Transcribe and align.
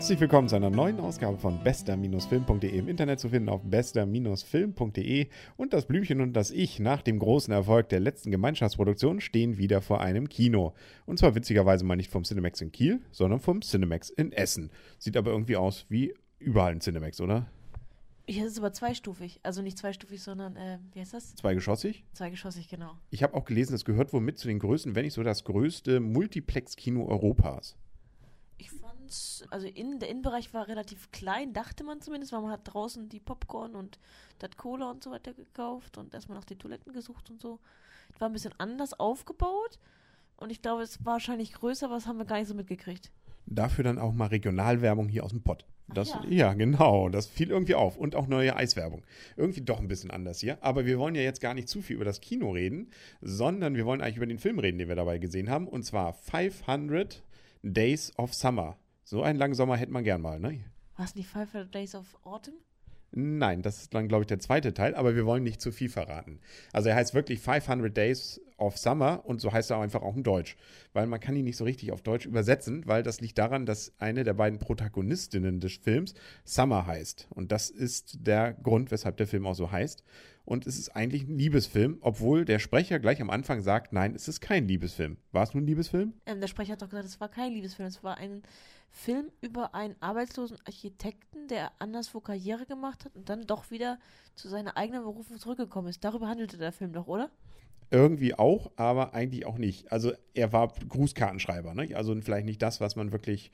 Herzlich 0.00 0.20
willkommen 0.20 0.48
zu 0.48 0.56
einer 0.56 0.70
neuen 0.70 0.98
Ausgabe 0.98 1.36
von 1.36 1.62
bester-film.de 1.62 2.70
im 2.70 2.88
Internet 2.88 3.20
zu 3.20 3.28
finden 3.28 3.50
auf 3.50 3.60
bester-film.de 3.62 5.28
und 5.58 5.74
das 5.74 5.84
Blümchen 5.84 6.22
und 6.22 6.32
das 6.32 6.50
Ich 6.50 6.78
nach 6.78 7.02
dem 7.02 7.18
großen 7.18 7.52
Erfolg 7.52 7.90
der 7.90 8.00
letzten 8.00 8.30
Gemeinschaftsproduktion 8.30 9.20
stehen 9.20 9.58
wieder 9.58 9.82
vor 9.82 10.00
einem 10.00 10.30
Kino. 10.30 10.72
Und 11.04 11.18
zwar 11.18 11.34
witzigerweise 11.34 11.84
mal 11.84 11.96
nicht 11.96 12.10
vom 12.10 12.24
Cinemax 12.24 12.62
in 12.62 12.72
Kiel, 12.72 13.02
sondern 13.10 13.40
vom 13.40 13.60
Cinemax 13.60 14.08
in 14.08 14.32
Essen. 14.32 14.70
Sieht 14.96 15.18
aber 15.18 15.32
irgendwie 15.32 15.56
aus 15.56 15.84
wie 15.90 16.14
überall 16.38 16.72
ein 16.72 16.80
Cinemax, 16.80 17.20
oder? 17.20 17.50
Hier 18.26 18.46
ist 18.46 18.52
es 18.52 18.58
aber 18.58 18.72
zweistufig. 18.72 19.38
Also 19.42 19.60
nicht 19.60 19.76
zweistufig, 19.76 20.22
sondern, 20.22 20.56
äh, 20.56 20.78
wie 20.94 21.00
heißt 21.00 21.12
das? 21.12 21.34
Zweigeschossig? 21.34 22.04
Zweigeschossig, 22.14 22.70
genau. 22.70 22.92
Ich 23.10 23.22
habe 23.22 23.34
auch 23.34 23.44
gelesen, 23.44 23.74
es 23.74 23.84
gehört 23.84 24.14
wohl 24.14 24.22
mit 24.22 24.38
zu 24.38 24.48
den 24.48 24.60
größten, 24.60 24.94
wenn 24.94 25.04
nicht 25.04 25.12
so 25.12 25.22
das 25.22 25.44
größte 25.44 26.00
Multiplex-Kino 26.00 27.04
Europas. 27.04 27.76
Ich 28.56 28.70
fand's, 29.10 29.44
also 29.50 29.66
in, 29.66 29.98
der 29.98 30.08
Innenbereich 30.08 30.54
war 30.54 30.68
relativ 30.68 31.10
klein, 31.10 31.52
dachte 31.52 31.84
man 31.84 32.00
zumindest, 32.00 32.32
weil 32.32 32.40
man 32.40 32.52
hat 32.52 32.60
draußen 32.64 33.08
die 33.08 33.20
Popcorn 33.20 33.74
und 33.74 33.98
das 34.38 34.50
Cola 34.56 34.90
und 34.90 35.02
so 35.02 35.10
weiter 35.10 35.34
gekauft 35.34 35.98
und 35.98 36.14
erstmal 36.14 36.38
nach 36.38 36.44
den 36.44 36.58
Toiletten 36.58 36.92
gesucht 36.92 37.30
und 37.30 37.40
so. 37.40 37.58
War 38.18 38.28
ein 38.28 38.32
bisschen 38.32 38.54
anders 38.58 38.98
aufgebaut 38.98 39.78
und 40.36 40.50
ich 40.50 40.62
glaube, 40.62 40.82
es 40.82 41.04
war 41.04 41.14
wahrscheinlich 41.14 41.52
größer, 41.52 41.86
aber 41.86 41.96
das 41.96 42.06
haben 42.06 42.18
wir 42.18 42.24
gar 42.24 42.38
nicht 42.38 42.48
so 42.48 42.54
mitgekriegt. 42.54 43.10
Dafür 43.46 43.84
dann 43.84 43.98
auch 43.98 44.12
mal 44.12 44.26
Regionalwerbung 44.26 45.08
hier 45.08 45.24
aus 45.24 45.30
dem 45.30 45.42
Pott. 45.42 45.64
Das, 45.92 46.10
ja. 46.10 46.24
ja. 46.28 46.54
genau. 46.54 47.08
Das 47.08 47.26
fiel 47.26 47.50
irgendwie 47.50 47.74
auf. 47.74 47.96
Und 47.96 48.14
auch 48.14 48.28
neue 48.28 48.54
Eiswerbung. 48.54 49.02
Irgendwie 49.36 49.62
doch 49.62 49.80
ein 49.80 49.88
bisschen 49.88 50.12
anders 50.12 50.38
hier. 50.38 50.62
Aber 50.62 50.86
wir 50.86 51.00
wollen 51.00 51.16
ja 51.16 51.22
jetzt 51.22 51.40
gar 51.40 51.54
nicht 51.54 51.68
zu 51.68 51.82
viel 51.82 51.96
über 51.96 52.04
das 52.04 52.20
Kino 52.20 52.52
reden, 52.52 52.90
sondern 53.20 53.74
wir 53.74 53.86
wollen 53.86 54.00
eigentlich 54.00 54.18
über 54.18 54.26
den 54.26 54.38
Film 54.38 54.60
reden, 54.60 54.78
den 54.78 54.86
wir 54.86 54.94
dabei 54.94 55.18
gesehen 55.18 55.50
haben. 55.50 55.66
Und 55.66 55.82
zwar 55.82 56.12
500 56.12 57.24
Days 57.62 58.16
of 58.16 58.34
Summer. 58.34 58.76
So 59.10 59.24
einen 59.24 59.40
langen 59.40 59.54
Sommer 59.54 59.76
hätte 59.76 59.90
man 59.90 60.04
gern 60.04 60.20
mal, 60.20 60.38
ne? 60.38 60.60
War 60.96 61.04
es 61.04 61.16
nicht 61.16 61.28
500 61.28 61.74
Days 61.74 61.96
of 61.96 62.16
Autumn? 62.22 62.54
Nein, 63.10 63.60
das 63.60 63.78
ist 63.78 63.92
dann, 63.92 64.06
glaube 64.06 64.22
ich, 64.22 64.28
der 64.28 64.38
zweite 64.38 64.72
Teil, 64.72 64.94
aber 64.94 65.16
wir 65.16 65.26
wollen 65.26 65.42
nicht 65.42 65.60
zu 65.60 65.72
viel 65.72 65.88
verraten. 65.88 66.38
Also 66.72 66.90
er 66.90 66.94
heißt 66.94 67.12
wirklich 67.12 67.40
500 67.40 67.96
Days 67.96 68.40
of 68.56 68.78
Summer 68.78 69.22
und 69.24 69.40
so 69.40 69.52
heißt 69.52 69.72
er 69.72 69.80
einfach 69.80 70.02
auch 70.02 70.14
in 70.14 70.22
Deutsch. 70.22 70.56
Weil 70.92 71.08
man 71.08 71.18
kann 71.18 71.34
ihn 71.34 71.44
nicht 71.44 71.56
so 71.56 71.64
richtig 71.64 71.90
auf 71.90 72.02
Deutsch 72.02 72.24
übersetzen, 72.24 72.86
weil 72.86 73.02
das 73.02 73.20
liegt 73.20 73.36
daran, 73.38 73.66
dass 73.66 73.92
eine 73.98 74.22
der 74.22 74.34
beiden 74.34 74.60
Protagonistinnen 74.60 75.58
des 75.58 75.72
Films 75.72 76.14
Summer 76.44 76.86
heißt. 76.86 77.26
Und 77.30 77.50
das 77.50 77.68
ist 77.68 78.18
der 78.20 78.52
Grund, 78.52 78.92
weshalb 78.92 79.16
der 79.16 79.26
Film 79.26 79.44
auch 79.44 79.56
so 79.56 79.72
heißt. 79.72 80.04
Und 80.44 80.68
es 80.68 80.78
ist 80.78 80.90
eigentlich 80.96 81.24
ein 81.24 81.36
Liebesfilm, 81.36 81.98
obwohl 82.00 82.44
der 82.44 82.60
Sprecher 82.60 83.00
gleich 83.00 83.20
am 83.20 83.30
Anfang 83.30 83.60
sagt, 83.60 83.92
nein, 83.92 84.14
es 84.14 84.28
ist 84.28 84.40
kein 84.40 84.68
Liebesfilm. 84.68 85.16
War 85.32 85.42
es 85.42 85.52
nun 85.52 85.64
ein 85.64 85.66
Liebesfilm? 85.66 86.14
Ähm, 86.26 86.40
der 86.40 86.48
Sprecher 86.48 86.72
hat 86.72 86.82
doch 86.82 86.88
gesagt, 86.88 87.06
es 87.06 87.20
war 87.20 87.28
kein 87.28 87.52
Liebesfilm, 87.52 87.88
es 87.88 88.02
war 88.04 88.18
ein 88.18 88.42
Film 88.90 89.30
über 89.40 89.74
einen 89.74 89.96
arbeitslosen 90.00 90.58
Architekten, 90.66 91.48
der 91.48 91.72
anderswo 91.78 92.20
Karriere 92.20 92.66
gemacht 92.66 93.04
hat 93.04 93.14
und 93.16 93.28
dann 93.28 93.46
doch 93.46 93.70
wieder 93.70 93.98
zu 94.34 94.48
seiner 94.48 94.76
eigenen 94.76 95.02
Berufung 95.02 95.38
zurückgekommen 95.38 95.88
ist. 95.88 96.04
Darüber 96.04 96.28
handelte 96.28 96.58
der 96.58 96.72
Film 96.72 96.92
doch, 96.92 97.06
oder? 97.06 97.30
Irgendwie 97.92 98.34
auch, 98.34 98.70
aber 98.76 99.14
eigentlich 99.14 99.46
auch 99.46 99.58
nicht. 99.58 99.90
Also 99.90 100.12
er 100.32 100.52
war 100.52 100.72
Grußkartenschreiber, 100.88 101.74
ne? 101.74 101.88
also 101.96 102.14
vielleicht 102.20 102.46
nicht 102.46 102.62
das, 102.62 102.80
was 102.80 102.94
man 102.94 103.10
wirklich, 103.10 103.50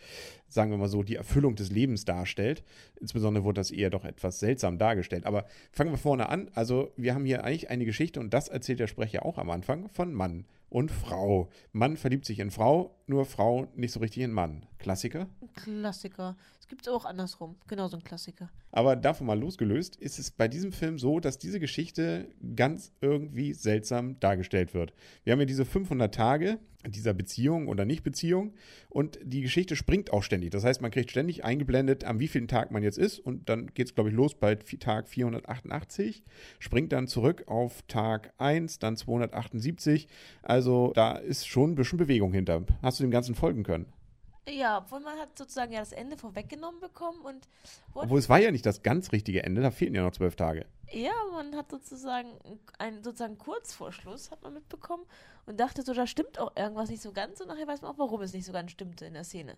sagen 0.47 0.71
wir 0.71 0.77
mal 0.77 0.89
so, 0.89 1.03
die 1.03 1.17
Erfüllung 1.17 1.55
des 1.55 1.71
Lebens 1.71 2.05
darstellt. 2.05 2.63
Insbesondere 3.01 3.45
wurde 3.45 3.61
das 3.61 3.71
eher 3.71 3.89
doch 3.89 4.05
etwas 4.05 4.39
seltsam 4.39 4.77
dargestellt. 4.77 5.25
Aber 5.25 5.47
fangen 5.73 5.91
wir 5.91 5.97
vorne 5.97 6.29
an. 6.29 6.51
Also 6.55 6.93
wir 6.97 7.15
haben 7.15 7.25
hier 7.25 7.45
eigentlich 7.45 7.71
eine 7.71 7.87
Geschichte 7.87 8.21
und 8.21 8.35
das 8.35 8.49
erzählt 8.49 8.81
der 8.81 8.89
Sprecher 8.89 9.25
auch 9.25 9.39
am 9.39 9.49
Anfang 9.49 9.89
von 9.89 10.13
Mann 10.13 10.45
und 10.69 10.91
Frau. 10.91 11.49
Mann 11.73 11.97
verliebt 11.97 12.27
sich 12.27 12.39
in 12.39 12.51
Frau, 12.51 12.95
nur 13.07 13.25
Frau 13.25 13.67
nicht 13.75 13.93
so 13.93 14.01
richtig 14.01 14.23
in 14.23 14.33
Mann. 14.33 14.67
Klassiker? 14.79 15.29
Klassiker. 15.55 16.37
Es 16.61 16.69
gibt 16.69 16.83
es 16.83 16.89
auch 16.89 17.05
andersrum. 17.05 17.57
Genauso 17.69 17.97
ein 17.97 18.03
Klassiker. 18.03 18.51
Aber 18.73 18.97
davon 18.97 19.27
mal 19.27 19.39
losgelöst, 19.39 19.97
ist 19.97 20.19
es 20.19 20.31
bei 20.31 20.49
diesem 20.49 20.73
Film 20.73 20.99
so, 20.99 21.21
dass 21.21 21.39
diese 21.39 21.61
Geschichte 21.61 22.29
ganz 22.57 22.93
irgendwie 23.01 23.53
seltsam 23.55 24.19
dargestellt 24.21 24.75
wird. 24.75 24.93
Wir 25.25 25.33
haben 25.33 25.41
ja 25.41 25.47
diese 25.47 25.65
500 25.65 26.15
Tage 26.15 26.59
dieser 26.91 27.15
Beziehung 27.15 27.69
oder 27.69 27.85
Nicht-Beziehung 27.85 28.55
und 28.89 29.19
die 29.23 29.43
Geschichte 29.43 29.77
springt 29.77 30.13
auch 30.13 30.23
ständig. 30.23 30.51
Das 30.51 30.65
heißt, 30.65 30.81
man 30.81 30.91
kriegt 30.91 31.11
ständig 31.11 31.45
eingeblendet, 31.45 32.05
am 32.05 32.21
wievielten 32.21 32.49
Tag 32.49 32.71
man 32.71 32.83
jetzt 32.83 32.99
ist 32.99 33.19
und 33.19 33.49
dann 33.49 33.69
geht 33.75 33.89
es, 33.89 33.95
glaube 33.95 34.11
ich, 34.11 34.17
los 34.17 34.35
bei 34.35 34.55
Tag 34.55 35.09
488, 35.09 36.23
springt 36.59 36.93
dann 36.93 37.09
zurück 37.09 37.45
auf 37.47 37.83
Tag 37.89 38.33
1, 38.39 38.79
dann 38.79 38.97
278. 38.97 40.09
Also 40.43 40.93
da 40.95 41.17
ist 41.17 41.47
schon 41.47 41.73
ein 41.73 41.75
bisschen 41.75 41.99
Bewegung 41.99 42.33
hinter. 42.33 42.65
Hast 42.83 42.96
du 42.99 43.05
dem 43.05 43.11
Ganzen 43.11 43.35
folgen 43.35 43.63
können? 43.63 43.93
Ja, 44.49 44.79
obwohl 44.79 45.01
man 45.01 45.19
hat 45.19 45.37
sozusagen 45.37 45.73
ja 45.73 45.81
das 45.81 45.93
Ende 45.93 46.17
vorweggenommen 46.17 46.81
bekommen 46.81 47.21
und. 47.23 47.49
Obwohl 47.95 48.19
es 48.19 48.29
war 48.29 48.39
ja 48.39 48.53
nicht 48.53 48.65
das 48.65 48.83
ganz 48.83 49.11
richtige 49.11 49.43
Ende, 49.43 49.61
da 49.61 49.73
fehlten 49.73 49.97
ja 49.97 50.03
noch 50.03 50.13
zwölf 50.13 50.37
Tage. 50.37 50.67
Ja, 50.93 51.13
man 51.33 51.57
hat 51.57 51.71
sozusagen 51.71 52.29
einen 52.79 53.03
sozusagen 53.03 53.39
Kurzvorschluss 53.39 54.31
hat 54.31 54.43
man 54.43 54.55
mitbekommen 54.55 55.05
und 55.47 55.59
dachte 55.59 55.83
so, 55.83 55.95
da 55.95 56.07
stimmt 56.07 56.39
auch 56.39 56.57
irgendwas 56.57 56.91
nicht 56.91 57.03
so 57.03 57.13
ganz 57.13 57.41
und 57.41 57.49
nachher 57.49 57.67
weiß 57.67 57.83
man 57.83 57.91
auch, 57.91 57.99
warum 57.99 58.23
es 58.23 58.33
nicht 58.33 58.47
so 58.47 58.53
ganz 58.53 58.71
stimmte 58.71 59.05
in 59.05 59.15
der 59.15 59.25
Szene. 59.25 59.57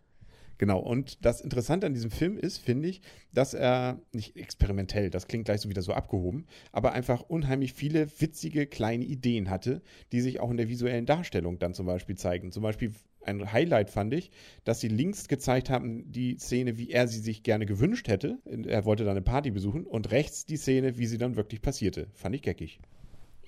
Genau, 0.56 0.80
und 0.80 1.24
das 1.24 1.40
Interessante 1.40 1.86
an 1.86 1.94
diesem 1.94 2.10
Film 2.10 2.36
ist, 2.36 2.58
finde 2.58 2.88
ich, 2.88 3.00
dass 3.32 3.54
er 3.54 4.00
nicht 4.12 4.36
experimentell, 4.36 5.08
das 5.08 5.28
klingt 5.28 5.44
gleich 5.44 5.60
so 5.60 5.68
wieder 5.68 5.82
so 5.82 5.92
abgehoben, 5.92 6.46
aber 6.72 6.92
einfach 6.92 7.22
unheimlich 7.22 7.74
viele 7.74 8.08
witzige 8.20 8.66
kleine 8.66 9.04
Ideen 9.04 9.50
hatte, 9.50 9.82
die 10.10 10.20
sich 10.20 10.40
auch 10.40 10.50
in 10.50 10.56
der 10.56 10.68
visuellen 10.68 11.06
Darstellung 11.06 11.60
dann 11.60 11.74
zum 11.74 11.86
Beispiel 11.86 12.16
zeigen. 12.16 12.50
Zum 12.50 12.64
Beispiel 12.64 12.92
ein 13.22 13.52
Highlight 13.52 13.90
fand 13.90 14.14
ich, 14.14 14.30
dass 14.64 14.80
sie 14.80 14.88
links 14.88 15.28
gezeigt 15.28 15.70
haben, 15.70 16.10
die 16.10 16.36
Szene, 16.38 16.78
wie 16.78 16.90
er 16.90 17.08
sie 17.08 17.20
sich 17.20 17.42
gerne 17.42 17.66
gewünscht 17.66 18.08
hätte. 18.08 18.38
Er 18.44 18.84
wollte 18.84 19.04
dann 19.04 19.12
eine 19.12 19.22
Party 19.22 19.50
besuchen 19.50 19.84
und 19.86 20.10
rechts 20.10 20.46
die 20.46 20.56
Szene, 20.56 20.98
wie 20.98 21.06
sie 21.06 21.18
dann 21.18 21.36
wirklich 21.36 21.62
passierte. 21.62 22.08
Fand 22.14 22.34
ich 22.34 22.42
geckig. 22.42 22.80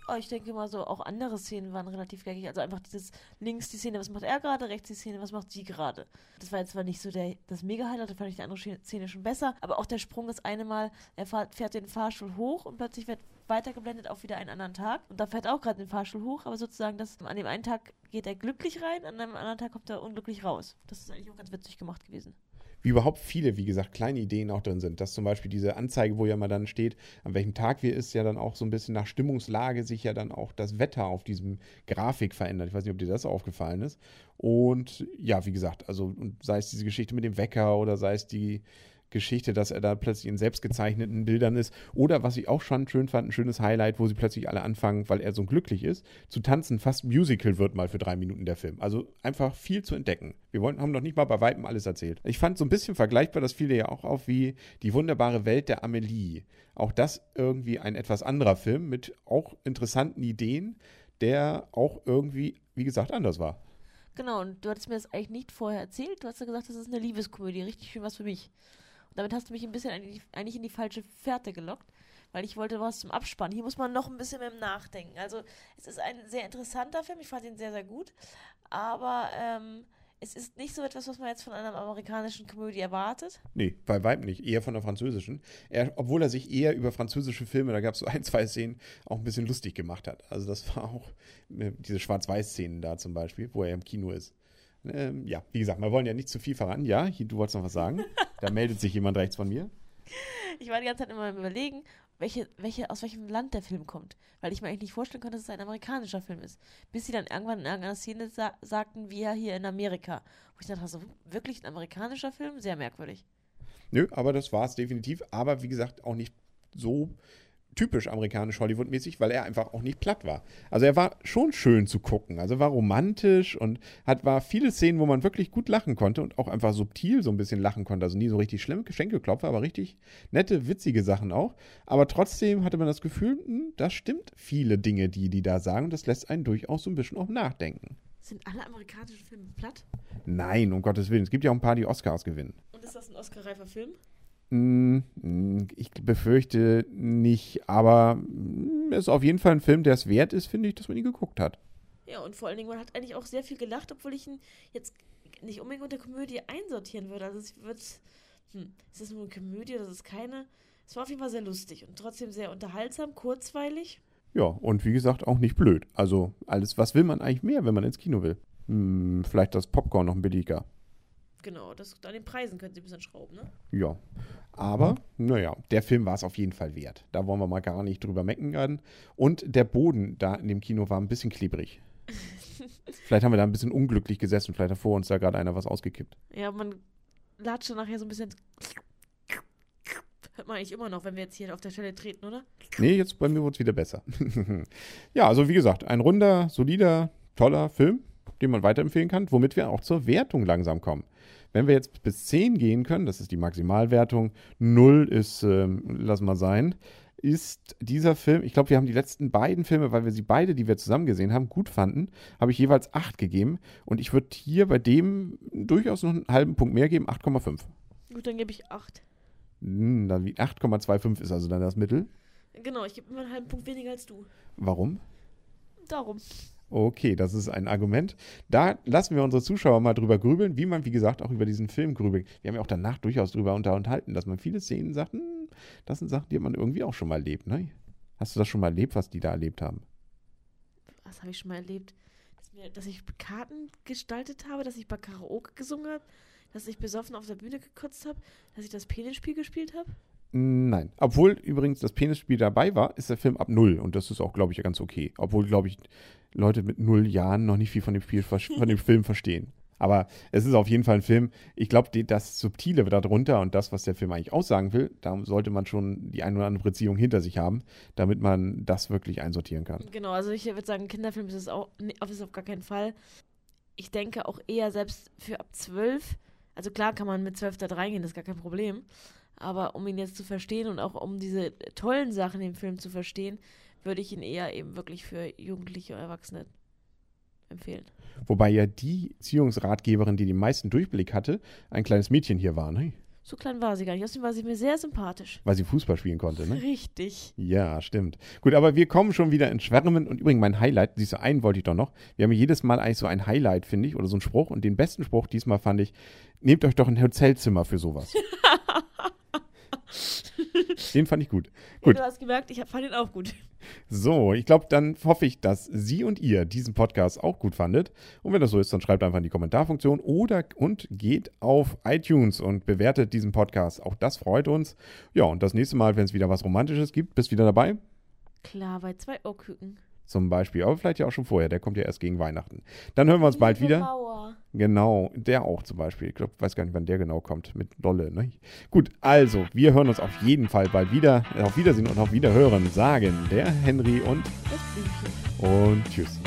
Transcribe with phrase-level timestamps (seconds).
[0.09, 2.49] Oh, ich denke mal so, auch andere Szenen waren relativ geckig.
[2.49, 5.53] Also einfach dieses links die Szene, was macht er gerade, rechts die Szene, was macht
[5.53, 6.07] sie gerade.
[6.41, 9.07] Das war jetzt zwar nicht so der, das Mega-Highlight, da fand ich die andere Szene
[9.07, 12.65] schon besser, aber auch der Sprung das eine Mal, er fährt, fährt den Fahrstuhl hoch
[12.65, 15.03] und plötzlich wird weitergeblendet auf wieder einen anderen Tag.
[15.11, 17.93] Und da fährt auch gerade den Fahrstuhl hoch, aber sozusagen, das, an dem einen Tag
[18.11, 20.77] geht er glücklich rein, an einem anderen Tag kommt er unglücklich raus.
[20.87, 22.35] Das ist eigentlich auch ganz witzig gemacht gewesen
[22.83, 25.01] wie überhaupt viele, wie gesagt, kleine Ideen auch drin sind.
[25.01, 28.13] Dass zum Beispiel diese Anzeige, wo ja mal dann steht, an welchem Tag wir ist,
[28.15, 31.23] ja dann auch so ein bisschen nach Stimmungslage sich ja dann auch das Wetter auf
[31.23, 32.69] diesem Grafik verändert.
[32.69, 33.99] Ich weiß nicht, ob dir das aufgefallen ist.
[34.37, 38.27] Und ja, wie gesagt, also sei es diese Geschichte mit dem Wecker oder sei es
[38.27, 38.63] die
[39.11, 41.75] Geschichte, dass er da plötzlich in selbstgezeichneten Bildern ist.
[41.95, 45.09] Oder was ich auch schon schön fand, ein schönes Highlight, wo sie plötzlich alle anfangen,
[45.09, 46.79] weil er so glücklich ist, zu tanzen.
[46.79, 48.81] Fast Musical wird mal für drei Minuten der Film.
[48.81, 50.35] Also einfach viel zu entdecken.
[50.51, 52.21] Wir wollen, haben noch nicht mal bei Weitem alles erzählt.
[52.25, 55.45] Ich fand so ein bisschen vergleichbar, das fiel dir ja auch auf, wie die wunderbare
[55.45, 56.43] Welt der Amelie.
[56.75, 60.77] Auch das irgendwie ein etwas anderer Film mit auch interessanten Ideen,
[61.21, 63.61] der auch irgendwie, wie gesagt, anders war.
[64.15, 66.23] Genau, und du hattest mir das eigentlich nicht vorher erzählt.
[66.23, 67.63] Du hast ja gesagt, das ist eine Liebeskomödie.
[67.63, 68.51] Richtig schön was für mich.
[69.15, 69.91] Damit hast du mich ein bisschen
[70.33, 71.93] eigentlich in die falsche Fährte gelockt,
[72.33, 73.55] weil ich wollte was zum Abspannen.
[73.55, 75.19] Hier muss man noch ein bisschen mehr nachdenken.
[75.19, 75.43] Also
[75.77, 78.13] es ist ein sehr interessanter Film, ich fand ihn sehr, sehr gut,
[78.71, 79.85] aber ähm,
[80.23, 83.41] es ist nicht so etwas, was man jetzt von einer amerikanischen Komödie erwartet.
[83.55, 85.41] Nee, bei Weib nicht, eher von der französischen.
[85.71, 88.79] Er, obwohl er sich eher über französische Filme, da gab es so ein, zwei Szenen,
[89.07, 90.31] auch ein bisschen lustig gemacht hat.
[90.31, 91.09] Also das war auch
[91.59, 94.35] äh, diese Schwarz-Weiß-Szenen da zum Beispiel, wo er im Kino ist.
[94.85, 96.85] Ähm, ja, wie gesagt, wir wollen ja nicht zu viel verraten.
[96.85, 98.01] Ja, du wolltest noch was sagen.
[98.41, 99.69] Da meldet sich jemand rechts von mir.
[100.59, 101.85] Ich war die ganze Zeit immer Überlegen,
[102.19, 104.17] welche, welche, aus welchem Land der Film kommt.
[104.41, 106.61] Weil ich mir eigentlich nicht vorstellen konnte, dass es ein amerikanischer Film ist.
[106.93, 110.23] Bis sie dann irgendwann in irgendeiner Szene sa sagten, wir hier in Amerika.
[110.55, 112.61] Wo ich dachte, so, wirklich ein amerikanischer Film?
[112.61, 113.25] Sehr merkwürdig.
[113.91, 115.23] Nö, aber das war es definitiv.
[115.31, 116.35] Aber wie gesagt, auch nicht
[116.75, 117.11] so
[117.75, 120.43] typisch amerikanisch Hollywood-mäßig, weil er einfach auch nicht platt war.
[120.71, 122.39] Also er war schon schön zu gucken.
[122.39, 126.23] Also er war romantisch und hat war viele Szenen, wo man wirklich gut lachen konnte
[126.23, 128.05] und auch einfach subtil so ein bisschen lachen konnte.
[128.05, 129.97] Also nie so richtig schlimm Geschenkeklopfer, aber richtig
[130.31, 131.55] nette, witzige Sachen auch.
[131.87, 135.85] Aber trotzdem hatte man das Gefühl, hm, das stimmt viele Dinge, die die da sagen.
[135.85, 137.97] Und das lässt einen durchaus so ein bisschen auch nachdenken.
[138.21, 139.85] Sind alle amerikanischen Filme platt?
[140.27, 141.23] Nein, um Gottes Willen.
[141.23, 142.55] Es gibt ja auch ein paar, die Oscars gewinnen.
[142.73, 143.91] Und ist das ein Oscar-reifer Film?
[144.51, 148.21] Mm, mm, Ich befürchte nicht, aber
[148.91, 150.97] es ist auf jeden Fall ein Film, der es wert ist, finde ich, dass man
[150.97, 151.59] ihn geguckt hat.
[152.07, 154.41] Ja, und vor allen Dingen, man hat eigentlich auch sehr viel gelacht, obwohl ich ihn
[154.73, 154.95] jetzt
[155.43, 157.27] nicht unbedingt unter Komödie einsortieren würde.
[157.27, 157.79] Also es wird,
[158.53, 160.47] hm, ist das nur eine Komödie oder ist es keine?
[160.87, 164.01] Es war auf jeden Fall sehr lustig und trotzdem sehr unterhaltsam, kurzweilig.
[164.35, 165.87] Ja, und wie gesagt, auch nicht blöd.
[165.95, 168.37] Also, alles, was will man eigentlich mehr, wenn man ins Kino will?
[168.67, 170.65] Hm, vielleicht das Popcorn noch ein billiger.
[171.43, 173.51] Genau, das, an den Preisen können sie ein bisschen schrauben, ne?
[173.71, 173.97] Ja.
[174.53, 177.05] Aber, naja, der Film war es auf jeden Fall wert.
[177.13, 178.81] Da wollen wir mal gar nicht drüber meckern.
[179.17, 181.81] Und der Boden da in dem Kino war ein bisschen klebrig.
[183.05, 184.55] vielleicht haben wir da ein bisschen unglücklich gesessen.
[184.55, 186.17] Vielleicht hat vor uns da gerade einer was ausgekippt.
[186.35, 186.75] Ja, man
[187.39, 188.35] latscht nachher so ein bisschen.
[190.35, 192.45] Hört man eigentlich immer noch, wenn wir jetzt hier auf der Stelle treten, oder?
[192.79, 194.03] Nee, jetzt bei mir wurde es wieder besser.
[195.15, 198.01] ja, also wie gesagt, ein runder, solider, toller Film,
[198.43, 201.05] den man weiterempfehlen kann, womit wir auch zur Wertung langsam kommen.
[201.53, 206.21] Wenn wir jetzt bis 10 gehen können, das ist die Maximalwertung, 0 ist, ähm, lass
[206.21, 206.75] mal sein,
[207.17, 210.55] ist dieser Film, ich glaube, wir haben die letzten beiden Filme, weil wir sie beide,
[210.55, 212.09] die wir zusammen gesehen haben, gut fanden,
[212.41, 213.59] habe ich jeweils 8 gegeben.
[213.85, 217.61] Und ich würde hier bei dem durchaus noch einen halben Punkt mehr geben, 8,5.
[218.15, 219.03] Gut, dann gebe ich 8.
[219.61, 222.07] Hm, dann wie- 8,25 ist also dann das Mittel.
[222.63, 224.25] Genau, ich gebe immer einen halben Punkt weniger als du.
[224.57, 224.99] Warum?
[225.89, 226.19] Darum.
[226.71, 228.17] Okay, das ist ein Argument.
[228.49, 231.69] Da lassen wir unsere Zuschauer mal drüber grübeln, wie man, wie gesagt, auch über diesen
[231.69, 232.29] Film grübelt.
[232.43, 235.49] Wir haben ja auch danach durchaus drüber unter- unterhalten, dass man viele Szenen sagt, hm,
[235.85, 237.71] das sind Sachen, die man irgendwie auch schon mal erlebt, ne?
[238.19, 239.83] Hast du das schon mal erlebt, was die da erlebt haben?
[241.03, 241.93] Was habe ich schon mal erlebt?
[242.37, 246.05] Dass, mir, dass ich Karten gestaltet habe, dass ich bei Karaoke gesungen habe,
[246.53, 248.21] dass ich besoffen auf der Bühne gekotzt habe,
[248.55, 249.91] dass ich das Penisspiel gespielt habe.
[250.33, 250.93] Nein.
[250.99, 254.33] Obwohl übrigens das Penisspiel dabei war, ist der Film ab null und das ist auch,
[254.33, 255.13] glaube ich, ganz okay.
[255.19, 255.79] Obwohl, glaube ich,
[256.33, 259.53] Leute mit null Jahren noch nicht viel von dem, Spiel, von dem Film verstehen.
[259.81, 261.31] Aber es ist auf jeden Fall ein Film.
[261.57, 265.51] Ich glaube, das Subtile darunter und das, was der Film eigentlich aussagen will, da sollte
[265.51, 267.65] man schon die eine oder andere Beziehung hinter sich haben,
[267.97, 269.87] damit man das wirklich einsortieren kann.
[269.91, 272.95] Genau, also ich würde sagen, Kinderfilm ist es auch ist auf gar keinen Fall.
[273.75, 276.17] Ich denke auch eher selbst für ab 12.
[276.55, 278.83] Also klar kann man mit 12 da reingehen, das ist gar kein Problem.
[279.41, 282.91] Aber um ihn jetzt zu verstehen und auch um diese tollen Sachen im Film zu
[282.91, 283.39] verstehen,
[283.83, 286.45] würde ich ihn eher eben wirklich für Jugendliche und Erwachsene
[287.49, 287.85] empfehlen.
[288.27, 291.41] Wobei ja die Erziehungsratgeberin, die den meisten Durchblick hatte,
[291.71, 292.93] ein kleines Mädchen hier war, ne?
[293.23, 294.03] So klein war sie gar nicht.
[294.03, 295.41] Außerdem war sie mir sehr sympathisch.
[295.45, 296.61] Weil sie Fußball spielen konnte, ne?
[296.63, 297.33] Richtig.
[297.37, 298.19] Ja, stimmt.
[298.41, 300.09] Gut, aber wir kommen schon wieder ins Schwärmen.
[300.09, 301.93] Und übrigens, mein Highlight, siehst du, einen wollte ich doch noch.
[302.17, 304.51] Wir haben jedes Mal eigentlich so ein Highlight, finde ich, oder so einen Spruch.
[304.51, 305.93] Und den besten Spruch diesmal fand ich,
[306.41, 308.13] nehmt euch doch ein Hotelzimmer für sowas.
[310.95, 311.47] den fand ich gut.
[311.47, 311.53] Ja,
[311.83, 311.99] Gut.
[311.99, 313.35] du hast gemerkt, ich fand ihn auch gut.
[313.89, 317.93] So, ich glaube, dann hoffe ich, dass Sie und ihr diesen Podcast auch gut fandet.
[318.23, 321.77] Und wenn das so ist, dann schreibt einfach in die Kommentarfunktion oder und geht auf
[321.85, 323.83] iTunes und bewertet diesen Podcast.
[323.83, 324.77] Auch das freut uns.
[325.13, 327.77] Ja, und das nächste Mal, wenn es wieder was Romantisches gibt, bist wieder dabei.
[328.43, 329.79] Klar, bei zwei Ohrküken.
[330.11, 331.49] Zum Beispiel, aber vielleicht ja auch schon vorher.
[331.49, 332.63] Der kommt ja erst gegen Weihnachten.
[332.97, 333.79] Dann hören wir uns bald Liebe wieder.
[333.79, 334.35] Mauer.
[334.53, 336.09] Genau, der auch zum Beispiel.
[336.09, 337.55] Ich glaube, weiß gar nicht, wann der genau kommt.
[337.55, 338.33] Mit Dolle, ne?
[338.73, 341.23] Gut, also, wir hören uns auf jeden Fall bald wieder.
[341.41, 344.61] Auf Wiedersehen und auf Wiederhören sagen der Henry und, Das
[345.39, 345.75] Blümchen.
[345.77, 346.19] und tschüss.